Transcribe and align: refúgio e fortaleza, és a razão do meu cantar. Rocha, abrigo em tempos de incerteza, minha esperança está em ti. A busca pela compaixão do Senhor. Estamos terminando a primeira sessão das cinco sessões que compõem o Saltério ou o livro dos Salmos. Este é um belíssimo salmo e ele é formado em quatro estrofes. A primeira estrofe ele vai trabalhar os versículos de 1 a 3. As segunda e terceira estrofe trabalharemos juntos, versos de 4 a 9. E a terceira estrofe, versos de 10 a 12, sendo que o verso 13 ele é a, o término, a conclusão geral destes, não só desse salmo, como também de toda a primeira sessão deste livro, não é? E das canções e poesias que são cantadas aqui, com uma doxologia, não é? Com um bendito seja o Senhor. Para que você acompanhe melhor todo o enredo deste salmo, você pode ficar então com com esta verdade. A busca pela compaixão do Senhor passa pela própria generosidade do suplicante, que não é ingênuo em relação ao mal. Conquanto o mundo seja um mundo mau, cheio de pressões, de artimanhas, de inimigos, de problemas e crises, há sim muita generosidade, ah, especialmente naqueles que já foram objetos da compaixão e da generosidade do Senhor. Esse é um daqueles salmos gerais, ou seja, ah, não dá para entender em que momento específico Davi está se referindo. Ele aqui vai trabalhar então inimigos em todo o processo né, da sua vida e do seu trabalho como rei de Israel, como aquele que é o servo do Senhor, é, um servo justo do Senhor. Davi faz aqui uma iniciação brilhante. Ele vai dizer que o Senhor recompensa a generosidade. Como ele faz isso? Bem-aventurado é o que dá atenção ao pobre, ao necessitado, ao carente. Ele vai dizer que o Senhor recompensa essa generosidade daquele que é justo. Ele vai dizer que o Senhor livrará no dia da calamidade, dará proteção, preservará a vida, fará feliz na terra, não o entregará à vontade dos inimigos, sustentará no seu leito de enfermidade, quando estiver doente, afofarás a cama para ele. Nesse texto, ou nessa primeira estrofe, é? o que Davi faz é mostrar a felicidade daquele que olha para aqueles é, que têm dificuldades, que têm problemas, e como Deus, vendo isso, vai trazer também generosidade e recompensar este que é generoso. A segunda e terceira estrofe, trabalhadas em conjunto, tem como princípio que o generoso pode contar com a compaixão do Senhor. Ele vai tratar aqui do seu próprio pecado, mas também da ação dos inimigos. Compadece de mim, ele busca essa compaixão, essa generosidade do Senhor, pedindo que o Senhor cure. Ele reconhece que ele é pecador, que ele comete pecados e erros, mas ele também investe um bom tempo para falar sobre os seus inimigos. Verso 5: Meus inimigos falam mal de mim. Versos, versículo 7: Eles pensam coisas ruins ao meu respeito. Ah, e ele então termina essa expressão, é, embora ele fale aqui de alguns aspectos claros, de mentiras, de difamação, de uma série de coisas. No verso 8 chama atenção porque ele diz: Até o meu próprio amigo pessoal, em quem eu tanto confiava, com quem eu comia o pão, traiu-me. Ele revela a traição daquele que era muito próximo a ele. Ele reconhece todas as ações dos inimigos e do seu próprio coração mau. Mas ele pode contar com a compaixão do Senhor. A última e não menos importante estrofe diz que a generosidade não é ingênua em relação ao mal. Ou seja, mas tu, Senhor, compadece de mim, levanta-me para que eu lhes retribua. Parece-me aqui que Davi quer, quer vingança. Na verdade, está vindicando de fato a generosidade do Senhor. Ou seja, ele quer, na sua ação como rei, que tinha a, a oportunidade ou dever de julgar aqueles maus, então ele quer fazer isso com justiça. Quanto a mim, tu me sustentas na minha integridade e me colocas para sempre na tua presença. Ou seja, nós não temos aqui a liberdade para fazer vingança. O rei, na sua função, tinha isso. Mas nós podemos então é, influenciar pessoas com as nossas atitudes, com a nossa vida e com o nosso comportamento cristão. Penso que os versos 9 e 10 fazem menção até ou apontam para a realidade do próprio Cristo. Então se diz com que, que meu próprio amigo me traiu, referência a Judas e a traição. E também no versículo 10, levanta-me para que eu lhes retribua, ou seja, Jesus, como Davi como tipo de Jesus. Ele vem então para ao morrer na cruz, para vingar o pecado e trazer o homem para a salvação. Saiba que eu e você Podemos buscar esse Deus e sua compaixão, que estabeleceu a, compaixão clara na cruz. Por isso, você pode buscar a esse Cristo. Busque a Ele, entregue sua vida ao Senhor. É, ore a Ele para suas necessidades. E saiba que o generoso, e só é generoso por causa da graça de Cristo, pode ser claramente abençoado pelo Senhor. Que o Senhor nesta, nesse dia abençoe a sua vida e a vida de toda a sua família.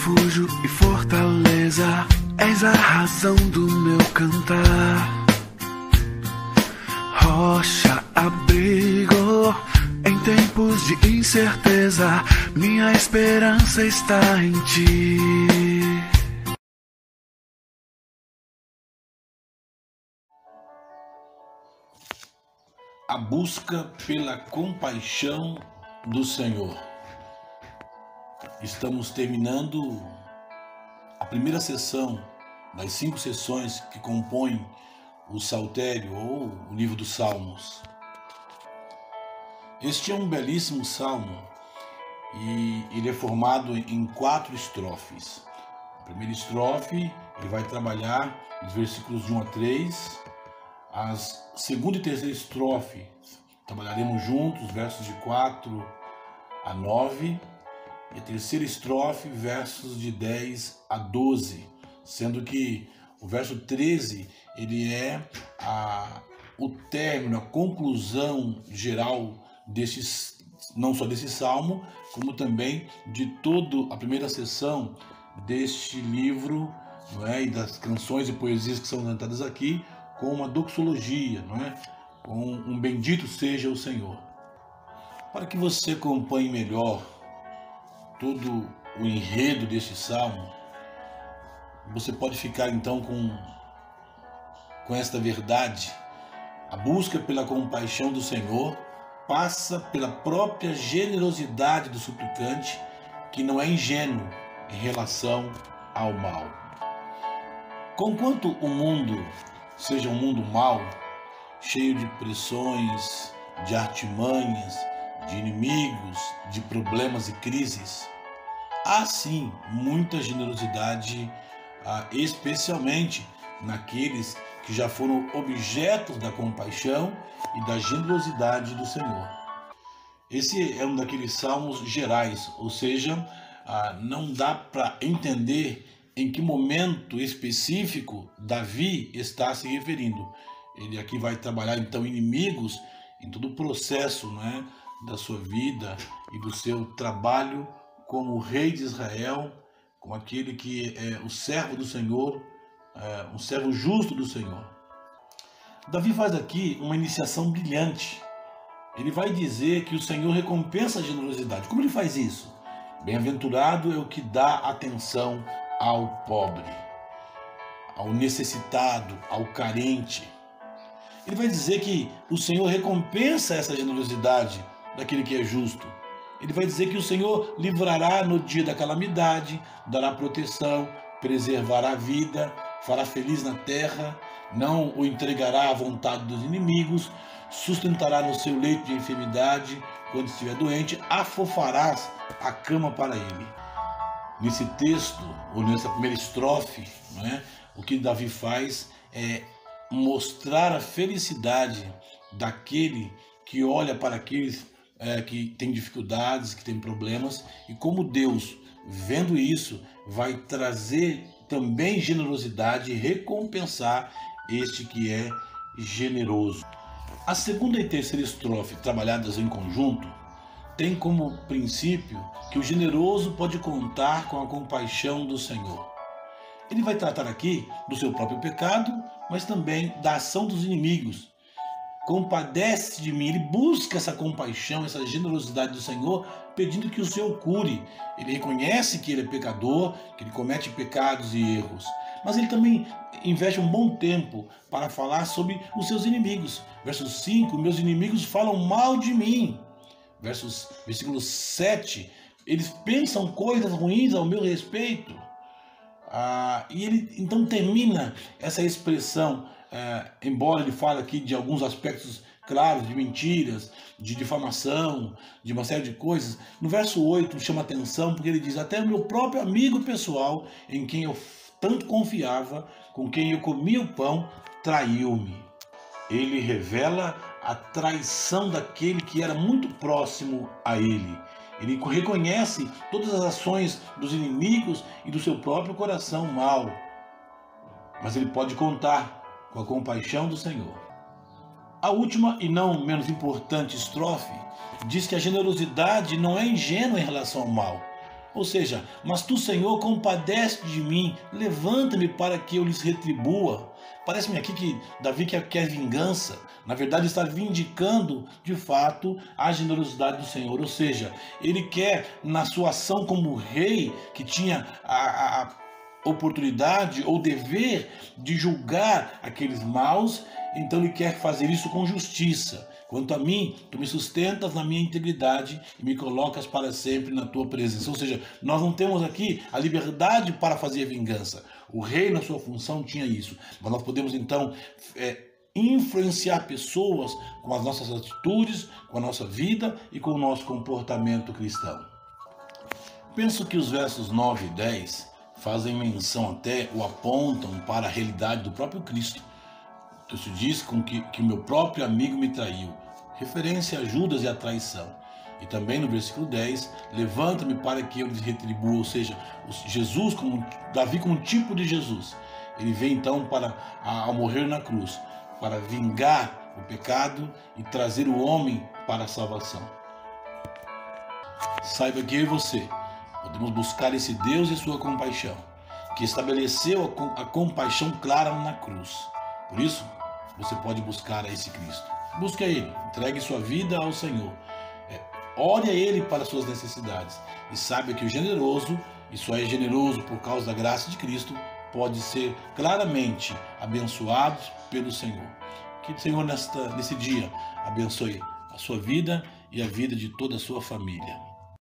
refúgio 0.00 0.46
e 0.64 0.68
fortaleza, 0.68 2.06
és 2.38 2.64
a 2.64 2.72
razão 2.72 3.34
do 3.36 3.70
meu 3.70 3.98
cantar. 4.14 5.26
Rocha, 7.22 8.02
abrigo 8.14 9.54
em 10.06 10.18
tempos 10.20 10.86
de 10.86 11.18
incerteza, 11.18 12.24
minha 12.56 12.92
esperança 12.92 13.84
está 13.84 14.42
em 14.42 14.52
ti. 14.64 15.18
A 23.06 23.18
busca 23.18 23.84
pela 24.06 24.38
compaixão 24.38 25.60
do 26.06 26.24
Senhor. 26.24 26.89
Estamos 28.62 29.10
terminando 29.10 30.02
a 31.18 31.24
primeira 31.24 31.58
sessão 31.60 32.22
das 32.74 32.92
cinco 32.92 33.16
sessões 33.16 33.80
que 33.90 33.98
compõem 33.98 34.62
o 35.30 35.40
Saltério 35.40 36.14
ou 36.14 36.52
o 36.70 36.74
livro 36.74 36.94
dos 36.94 37.08
Salmos. 37.08 37.82
Este 39.80 40.12
é 40.12 40.14
um 40.14 40.28
belíssimo 40.28 40.84
salmo 40.84 41.42
e 42.34 42.84
ele 42.98 43.08
é 43.08 43.14
formado 43.14 43.74
em 43.74 44.06
quatro 44.08 44.54
estrofes. 44.54 45.42
A 46.00 46.02
primeira 46.02 46.34
estrofe 46.34 47.10
ele 47.38 47.48
vai 47.48 47.62
trabalhar 47.62 48.36
os 48.66 48.74
versículos 48.74 49.24
de 49.24 49.32
1 49.32 49.40
a 49.40 49.44
3. 49.46 50.20
As 50.92 51.50
segunda 51.56 51.96
e 51.96 52.02
terceira 52.02 52.30
estrofe 52.30 53.06
trabalharemos 53.66 54.22
juntos, 54.22 54.70
versos 54.70 55.06
de 55.06 55.14
4 55.14 55.82
a 56.66 56.74
9. 56.74 57.40
E 58.14 58.18
a 58.18 58.22
terceira 58.22 58.64
estrofe, 58.64 59.28
versos 59.28 59.98
de 60.00 60.10
10 60.10 60.78
a 60.88 60.98
12, 60.98 61.64
sendo 62.04 62.42
que 62.42 62.88
o 63.20 63.28
verso 63.28 63.56
13 63.60 64.28
ele 64.56 64.92
é 64.92 65.22
a, 65.60 66.20
o 66.58 66.70
término, 66.90 67.38
a 67.38 67.40
conclusão 67.40 68.62
geral 68.68 69.34
destes, 69.66 70.44
não 70.76 70.92
só 70.92 71.06
desse 71.06 71.28
salmo, 71.28 71.84
como 72.12 72.32
também 72.32 72.88
de 73.12 73.26
toda 73.42 73.94
a 73.94 73.96
primeira 73.96 74.28
sessão 74.28 74.96
deste 75.46 76.00
livro, 76.00 76.72
não 77.12 77.26
é? 77.26 77.42
E 77.42 77.50
das 77.50 77.78
canções 77.78 78.28
e 78.28 78.32
poesias 78.32 78.78
que 78.78 78.88
são 78.88 79.04
cantadas 79.04 79.40
aqui, 79.40 79.84
com 80.18 80.32
uma 80.32 80.48
doxologia, 80.48 81.42
não 81.42 81.56
é? 81.56 81.80
Com 82.24 82.52
um 82.52 82.78
bendito 82.78 83.26
seja 83.28 83.70
o 83.70 83.76
Senhor. 83.76 84.18
Para 85.32 85.46
que 85.46 85.56
você 85.56 85.92
acompanhe 85.92 86.50
melhor 86.50 87.19
todo 88.20 88.68
o 88.98 89.06
enredo 89.06 89.66
deste 89.66 89.96
salmo, 89.96 90.52
você 91.88 92.12
pode 92.12 92.36
ficar 92.36 92.68
então 92.68 93.00
com 93.00 93.30
com 94.86 94.94
esta 94.94 95.18
verdade. 95.18 95.90
A 96.70 96.76
busca 96.76 97.18
pela 97.18 97.44
compaixão 97.44 98.12
do 98.12 98.20
Senhor 98.20 98.76
passa 99.26 99.80
pela 99.80 100.08
própria 100.08 100.74
generosidade 100.74 101.88
do 101.88 101.98
suplicante, 101.98 102.78
que 103.32 103.42
não 103.42 103.60
é 103.60 103.66
ingênuo 103.66 104.28
em 104.68 104.76
relação 104.76 105.50
ao 105.94 106.12
mal. 106.12 106.44
Conquanto 107.96 108.50
o 108.60 108.68
mundo 108.68 109.24
seja 109.76 110.08
um 110.08 110.14
mundo 110.14 110.42
mau, 110.50 110.80
cheio 111.60 111.94
de 111.94 112.06
pressões, 112.18 113.32
de 113.66 113.76
artimanhas, 113.76 114.76
de 115.28 115.36
inimigos, 115.36 116.18
de 116.50 116.60
problemas 116.62 117.28
e 117.28 117.32
crises, 117.34 118.08
há 118.84 119.04
sim 119.06 119.52
muita 119.70 120.22
generosidade, 120.22 121.30
ah, 121.84 122.06
especialmente 122.12 123.26
naqueles 123.62 124.36
que 124.64 124.72
já 124.72 124.88
foram 124.88 125.28
objetos 125.34 126.16
da 126.18 126.30
compaixão 126.32 127.12
e 127.56 127.66
da 127.66 127.78
generosidade 127.78 128.74
do 128.74 128.86
Senhor. 128.86 129.28
Esse 130.30 130.78
é 130.78 130.86
um 130.86 130.94
daqueles 130.94 131.32
salmos 131.32 131.80
gerais, 131.88 132.50
ou 132.58 132.70
seja, 132.70 133.26
ah, 133.66 133.98
não 134.00 134.32
dá 134.32 134.54
para 134.54 134.96
entender 135.00 135.86
em 136.16 136.30
que 136.30 136.42
momento 136.42 137.20
específico 137.20 138.30
Davi 138.38 139.10
está 139.14 139.54
se 139.54 139.66
referindo. 139.68 140.28
Ele 140.76 140.98
aqui 140.98 141.18
vai 141.18 141.36
trabalhar 141.36 141.78
então 141.78 142.06
inimigos 142.06 142.80
em 143.22 143.30
todo 143.30 143.48
o 143.48 143.54
processo 143.54 144.30
né, 144.32 144.64
da 145.02 145.16
sua 145.16 145.38
vida 145.38 145.96
e 146.32 146.38
do 146.38 146.54
seu 146.54 146.84
trabalho 146.94 147.66
como 148.06 148.38
rei 148.38 148.72
de 148.72 148.82
Israel, 148.82 149.52
como 149.98 150.14
aquele 150.14 150.54
que 150.54 150.94
é 150.96 151.24
o 151.24 151.30
servo 151.30 151.76
do 151.76 151.84
Senhor, 151.84 152.42
é, 152.94 153.26
um 153.34 153.38
servo 153.38 153.72
justo 153.72 154.14
do 154.14 154.26
Senhor. 154.26 154.66
Davi 155.88 156.12
faz 156.12 156.34
aqui 156.34 156.78
uma 156.80 156.94
iniciação 156.94 157.50
brilhante. 157.50 158.20
Ele 158.96 159.10
vai 159.10 159.32
dizer 159.32 159.84
que 159.84 159.94
o 159.94 160.00
Senhor 160.00 160.30
recompensa 160.32 160.98
a 160.98 161.02
generosidade. 161.02 161.68
Como 161.68 161.80
ele 161.80 161.88
faz 161.88 162.16
isso? 162.16 162.52
Bem-aventurado 163.04 163.92
é 163.92 163.96
o 163.96 164.06
que 164.06 164.20
dá 164.20 164.56
atenção 164.56 165.42
ao 165.78 166.08
pobre, 166.26 166.64
ao 167.96 168.12
necessitado, 168.12 169.16
ao 169.30 169.46
carente. 169.46 170.28
Ele 171.26 171.36
vai 171.36 171.48
dizer 171.48 171.80
que 171.80 172.10
o 172.30 172.36
Senhor 172.36 172.66
recompensa 172.66 173.54
essa 173.54 173.74
generosidade 173.74 174.62
daquele 174.96 175.22
que 175.22 175.40
é 175.40 175.44
justo. 175.44 175.86
Ele 176.40 176.52
vai 176.52 176.64
dizer 176.64 176.88
que 176.88 176.96
o 176.96 177.02
Senhor 177.02 177.54
livrará 177.58 178.24
no 178.24 178.38
dia 178.38 178.64
da 178.64 178.74
calamidade, 178.74 179.60
dará 179.86 180.12
proteção, 180.12 180.88
preservará 181.20 181.90
a 181.90 181.96
vida, 181.96 182.52
fará 182.82 183.04
feliz 183.04 183.42
na 183.42 183.54
terra, 183.54 184.18
não 184.54 184.92
o 184.96 185.04
entregará 185.04 185.68
à 185.68 185.74
vontade 185.74 186.24
dos 186.24 186.42
inimigos, 186.42 187.10
sustentará 187.50 188.22
no 188.22 188.34
seu 188.34 188.58
leito 188.58 188.84
de 188.84 188.94
enfermidade, 188.94 189.82
quando 190.12 190.28
estiver 190.28 190.54
doente, 190.54 190.98
afofarás 191.10 192.10
a 192.40 192.52
cama 192.52 192.90
para 192.90 193.16
ele. 193.16 193.46
Nesse 194.40 194.64
texto, 194.76 195.22
ou 195.54 195.62
nessa 195.62 195.88
primeira 195.90 196.16
estrofe, 196.16 196.88
é? 197.22 197.42
o 197.76 197.82
que 197.82 197.98
Davi 197.98 198.28
faz 198.28 198.90
é 199.12 199.42
mostrar 199.90 200.72
a 200.72 200.80
felicidade 200.80 201.92
daquele 202.32 203.12
que 203.44 203.62
olha 203.62 203.94
para 203.94 204.16
aqueles 204.16 204.66
é, 205.00 205.20
que 205.22 205.48
têm 205.58 205.72
dificuldades, 205.72 206.54
que 206.54 206.62
têm 206.62 206.78
problemas, 206.78 207.44
e 207.68 207.74
como 207.74 208.04
Deus, 208.04 208.56
vendo 208.86 209.36
isso, 209.36 209.80
vai 210.06 210.34
trazer 210.34 211.24
também 211.48 212.00
generosidade 212.00 212.92
e 212.92 212.94
recompensar 212.94 214.12
este 214.48 214.84
que 214.84 215.10
é 215.10 215.28
generoso. 215.78 216.64
A 217.26 217.34
segunda 217.34 217.80
e 217.80 217.88
terceira 217.88 218.24
estrofe, 218.24 218.76
trabalhadas 218.76 219.38
em 219.38 219.48
conjunto, 219.48 220.06
tem 220.76 220.94
como 220.94 221.36
princípio 221.46 222.22
que 222.50 222.58
o 222.58 222.62
generoso 222.62 223.32
pode 223.32 223.58
contar 223.58 224.28
com 224.28 224.40
a 224.40 224.46
compaixão 224.46 225.26
do 225.26 225.36
Senhor. 225.36 225.90
Ele 226.70 226.82
vai 226.82 226.94
tratar 226.94 227.26
aqui 227.26 227.68
do 227.88 227.96
seu 227.96 228.12
próprio 228.12 228.40
pecado, 228.40 228.92
mas 229.28 229.44
também 229.44 229.92
da 230.02 230.16
ação 230.16 230.46
dos 230.46 230.64
inimigos. 230.64 231.29
Compadece 232.06 233.02
de 233.02 233.12
mim, 233.12 233.28
ele 233.28 233.38
busca 233.38 233.96
essa 233.96 234.12
compaixão, 234.12 234.84
essa 234.84 235.06
generosidade 235.06 235.72
do 235.72 235.80
Senhor, 235.80 236.26
pedindo 236.56 236.90
que 236.90 237.00
o 237.00 237.04
Senhor 237.04 237.38
cure. 237.38 237.82
Ele 238.18 238.32
reconhece 238.32 238.98
que 238.98 239.12
ele 239.12 239.22
é 239.22 239.24
pecador, 239.24 239.94
que 240.16 240.24
ele 240.24 240.30
comete 240.30 240.70
pecados 240.70 241.34
e 241.34 241.40
erros, 241.40 241.84
mas 242.24 242.36
ele 242.36 242.48
também 242.48 242.86
investe 243.24 243.60
um 243.60 243.68
bom 243.68 243.96
tempo 243.96 244.48
para 244.70 244.88
falar 244.88 245.24
sobre 245.24 245.60
os 245.76 245.88
seus 245.88 246.04
inimigos. 246.04 246.62
Verso 246.84 247.06
5: 247.08 247.56
Meus 247.58 247.78
inimigos 247.78 248.24
falam 248.24 248.56
mal 248.56 248.96
de 248.96 249.12
mim. 249.12 249.58
Versos, 250.20 250.68
versículo 250.86 251.20
7: 251.20 252.10
Eles 252.46 252.68
pensam 252.84 253.32
coisas 253.32 253.72
ruins 253.72 254.14
ao 254.14 254.24
meu 254.24 254.42
respeito. 254.42 255.14
Ah, 256.12 256.66
e 256.70 256.84
ele 256.84 257.14
então 257.18 257.46
termina 257.46 258.14
essa 258.40 258.62
expressão, 258.62 259.46
é, 259.72 260.06
embora 260.22 260.62
ele 260.62 260.72
fale 260.72 261.00
aqui 261.00 261.20
de 261.20 261.34
alguns 261.34 261.62
aspectos 261.62 262.22
claros, 262.46 262.88
de 262.88 262.94
mentiras, 262.94 263.70
de 263.98 264.16
difamação, 264.16 265.16
de 265.42 265.52
uma 265.52 265.62
série 265.62 265.82
de 265.82 265.92
coisas. 265.92 266.36
No 266.60 266.68
verso 266.68 267.06
8 267.06 267.38
chama 267.38 267.60
atenção 267.60 268.14
porque 268.14 268.28
ele 268.28 268.40
diz: 268.40 268.58
Até 268.58 268.80
o 268.80 268.86
meu 268.86 269.04
próprio 269.04 269.40
amigo 269.40 269.80
pessoal, 269.80 270.46
em 270.68 270.86
quem 270.86 271.04
eu 271.04 271.16
tanto 271.60 271.86
confiava, 271.86 272.66
com 272.92 273.08
quem 273.08 273.30
eu 273.30 273.40
comia 273.40 273.80
o 273.80 273.86
pão, 273.86 274.28
traiu-me. 274.64 275.36
Ele 276.10 276.40
revela 276.40 277.16
a 277.42 277.54
traição 277.54 278.50
daquele 278.50 279.00
que 279.00 279.22
era 279.22 279.34
muito 279.34 279.68
próximo 279.74 280.50
a 280.64 280.76
ele. 280.76 281.16
Ele 281.60 281.78
reconhece 281.84 282.68
todas 282.90 283.14
as 283.14 283.22
ações 283.22 283.80
dos 283.98 284.12
inimigos 284.12 284.82
e 285.04 285.10
do 285.10 285.20
seu 285.20 285.38
próprio 285.38 285.74
coração 285.74 286.26
mau. 286.26 286.72
Mas 288.02 288.16
ele 288.16 288.26
pode 288.26 288.54
contar 288.54 289.19
com 289.52 289.60
a 289.60 289.64
compaixão 289.64 290.28
do 290.28 290.36
Senhor. 290.36 290.78
A 291.82 291.90
última 291.90 292.36
e 292.40 292.48
não 292.48 292.84
menos 292.84 293.08
importante 293.08 293.76
estrofe 293.76 294.32
diz 294.86 295.06
que 295.06 295.14
a 295.14 295.18
generosidade 295.18 296.16
não 296.16 296.38
é 296.38 296.46
ingênua 296.46 297.00
em 297.00 297.04
relação 297.04 297.42
ao 297.42 297.48
mal. 297.48 297.80
Ou 298.34 298.44
seja, 298.44 298.84
mas 299.02 299.22
tu, 299.22 299.36
Senhor, 299.36 299.78
compadece 299.80 300.64
de 300.66 300.80
mim, 300.80 301.16
levanta-me 301.32 302.06
para 302.06 302.38
que 302.38 302.56
eu 302.56 302.64
lhes 302.64 302.80
retribua. 302.80 303.72
Parece-me 304.06 304.38
aqui 304.38 304.52
que 304.52 304.80
Davi 305.00 305.26
quer, 305.26 305.48
quer 305.48 305.66
vingança. 305.66 306.38
Na 306.64 306.74
verdade, 306.74 307.06
está 307.06 307.24
vindicando 307.24 308.28
de 308.44 308.54
fato 308.54 309.18
a 309.36 309.50
generosidade 309.50 310.18
do 310.18 310.26
Senhor. 310.26 310.60
Ou 310.60 310.68
seja, 310.68 311.12
ele 311.42 311.64
quer, 311.64 312.18
na 312.22 312.44
sua 312.44 312.70
ação 312.70 313.04
como 313.04 313.34
rei, 313.34 313.92
que 314.14 314.22
tinha 314.22 314.66
a, 314.84 315.42
a 315.42 315.46
oportunidade 316.04 317.02
ou 317.04 317.20
dever 317.20 317.90
de 318.16 318.36
julgar 318.36 319.20
aqueles 319.22 319.62
maus, 319.62 320.24
então 320.54 320.80
ele 320.80 320.92
quer 320.92 321.18
fazer 321.18 321.50
isso 321.50 321.68
com 321.70 321.86
justiça. 321.86 322.68
Quanto 322.88 323.14
a 323.14 323.18
mim, 323.18 323.54
tu 323.70 323.78
me 323.78 323.86
sustentas 323.86 324.52
na 324.52 324.64
minha 324.64 324.80
integridade 324.80 325.60
e 325.78 325.84
me 325.84 325.94
colocas 325.94 326.44
para 326.44 326.72
sempre 326.72 327.14
na 327.14 327.24
tua 327.24 327.46
presença. 327.46 327.88
Ou 327.88 327.96
seja, 327.96 328.20
nós 328.42 328.60
não 328.60 328.72
temos 328.72 329.02
aqui 329.04 329.40
a 329.52 329.60
liberdade 329.60 330.32
para 330.32 330.56
fazer 330.56 330.86
vingança. 330.86 331.44
O 331.72 331.80
rei, 331.80 332.10
na 332.10 332.20
sua 332.20 332.40
função, 332.40 332.82
tinha 332.82 333.06
isso. 333.06 333.36
Mas 333.60 333.70
nós 333.70 333.82
podemos 333.82 334.12
então 334.12 334.52
é, 334.96 335.22
influenciar 335.54 336.48
pessoas 336.48 337.16
com 337.44 337.54
as 337.54 337.62
nossas 337.62 337.92
atitudes, 337.92 338.68
com 338.90 338.98
a 338.98 339.00
nossa 339.00 339.24
vida 339.24 339.76
e 339.92 340.00
com 340.00 340.10
o 340.10 340.18
nosso 340.18 340.44
comportamento 340.44 341.32
cristão. 341.32 341.86
Penso 343.14 343.46
que 343.46 343.56
os 343.56 343.70
versos 343.70 344.10
9 344.10 344.46
e 344.46 344.50
10 344.50 345.10
fazem 345.40 345.74
menção 345.74 346.32
até 346.32 346.68
ou 346.74 346.84
apontam 346.84 347.58
para 347.60 347.86
a 347.86 347.90
realidade 347.90 348.42
do 348.42 348.50
próprio 348.50 348.82
Cristo. 348.82 349.22
Então 350.06 350.16
se 350.16 350.30
diz 350.30 350.62
com 350.62 350.82
que, 350.82 351.00
que 351.12 351.22
meu 351.22 351.38
próprio 351.38 351.84
amigo 351.84 352.16
me 352.16 352.28
traiu, 352.28 352.72
referência 353.16 353.78
a 353.78 353.84
Judas 353.84 354.22
e 354.22 354.28
a 354.28 354.34
traição. 354.34 354.86
E 355.40 355.46
também 355.46 355.78
no 355.78 355.88
versículo 355.88 356.26
10, 356.26 356.70
levanta-me 356.92 357.54
para 357.54 357.82
que 357.82 358.00
eu 358.00 358.06
lhes 358.06 358.20
retribua, 358.20 358.76
ou 358.76 358.84
seja, 358.84 359.16
Jesus, 359.66 360.12
como 360.12 360.44
Davi 360.74 360.98
como 360.98 361.16
tipo 361.20 361.54
de 361.54 361.64
Jesus. 361.64 362.14
Ele 362.58 362.72
vem 362.72 362.92
então 362.92 363.24
para 363.24 363.56
ao 363.82 364.12
morrer 364.12 364.46
na 364.46 364.60
cruz, 364.60 365.00
para 365.40 365.58
vingar 365.58 366.52
o 366.58 366.62
pecado 366.62 367.32
e 367.56 367.62
trazer 367.62 368.06
o 368.06 368.22
homem 368.22 368.62
para 368.86 369.04
a 369.04 369.08
salvação. 369.08 369.62
Saiba 371.62 372.02
que 372.02 372.16
eu 372.16 372.20
e 372.20 372.26
você 372.26 372.68
Podemos 373.22 373.50
buscar 373.50 373.94
esse 373.94 374.14
Deus 374.14 374.50
e 374.50 374.56
sua 374.56 374.78
compaixão, 374.78 375.36
que 375.96 376.04
estabeleceu 376.04 376.94
a, 377.16 377.24
compaixão 377.24 377.90
clara 378.00 378.32
na 378.32 378.54
cruz. 378.54 379.06
Por 379.48 379.60
isso, 379.60 379.84
você 380.38 380.54
pode 380.56 380.80
buscar 380.80 381.24
a 381.24 381.28
esse 381.28 381.50
Cristo. 381.50 381.84
Busque 382.18 382.42
a 382.42 382.48
Ele, 382.48 382.72
entregue 382.88 383.20
sua 383.20 383.38
vida 383.38 383.76
ao 383.76 383.92
Senhor. 383.92 384.32
É, 384.90 385.00
ore 385.36 385.68
a 385.68 385.72
Ele 385.72 386.00
para 386.02 386.24
suas 386.24 386.46
necessidades. 386.46 387.20
E 387.52 387.56
saiba 387.56 387.92
que 387.92 388.04
o 388.04 388.08
generoso, 388.08 388.78
e 389.10 389.18
só 389.18 389.36
é 389.36 389.44
generoso 389.44 390.02
por 390.02 390.18
causa 390.18 390.46
da 390.46 390.52
graça 390.52 390.90
de 390.90 390.96
Cristo, 390.96 391.34
pode 391.72 392.00
ser 392.00 392.34
claramente 392.56 393.36
abençoado 393.60 394.38
pelo 394.70 394.90
Senhor. 394.90 395.26
Que 395.82 395.92
o 395.92 395.98
Senhor 395.98 396.24
nesta, 396.24 396.68
nesse 396.76 396.94
dia 396.94 397.30
abençoe 397.64 398.20
a 398.52 398.58
sua 398.58 398.78
vida 398.78 399.22
e 399.52 399.62
a 399.62 399.66
vida 399.66 399.94
de 399.94 400.08
toda 400.16 400.36
a 400.36 400.38
sua 400.38 400.60
família. 400.60 401.29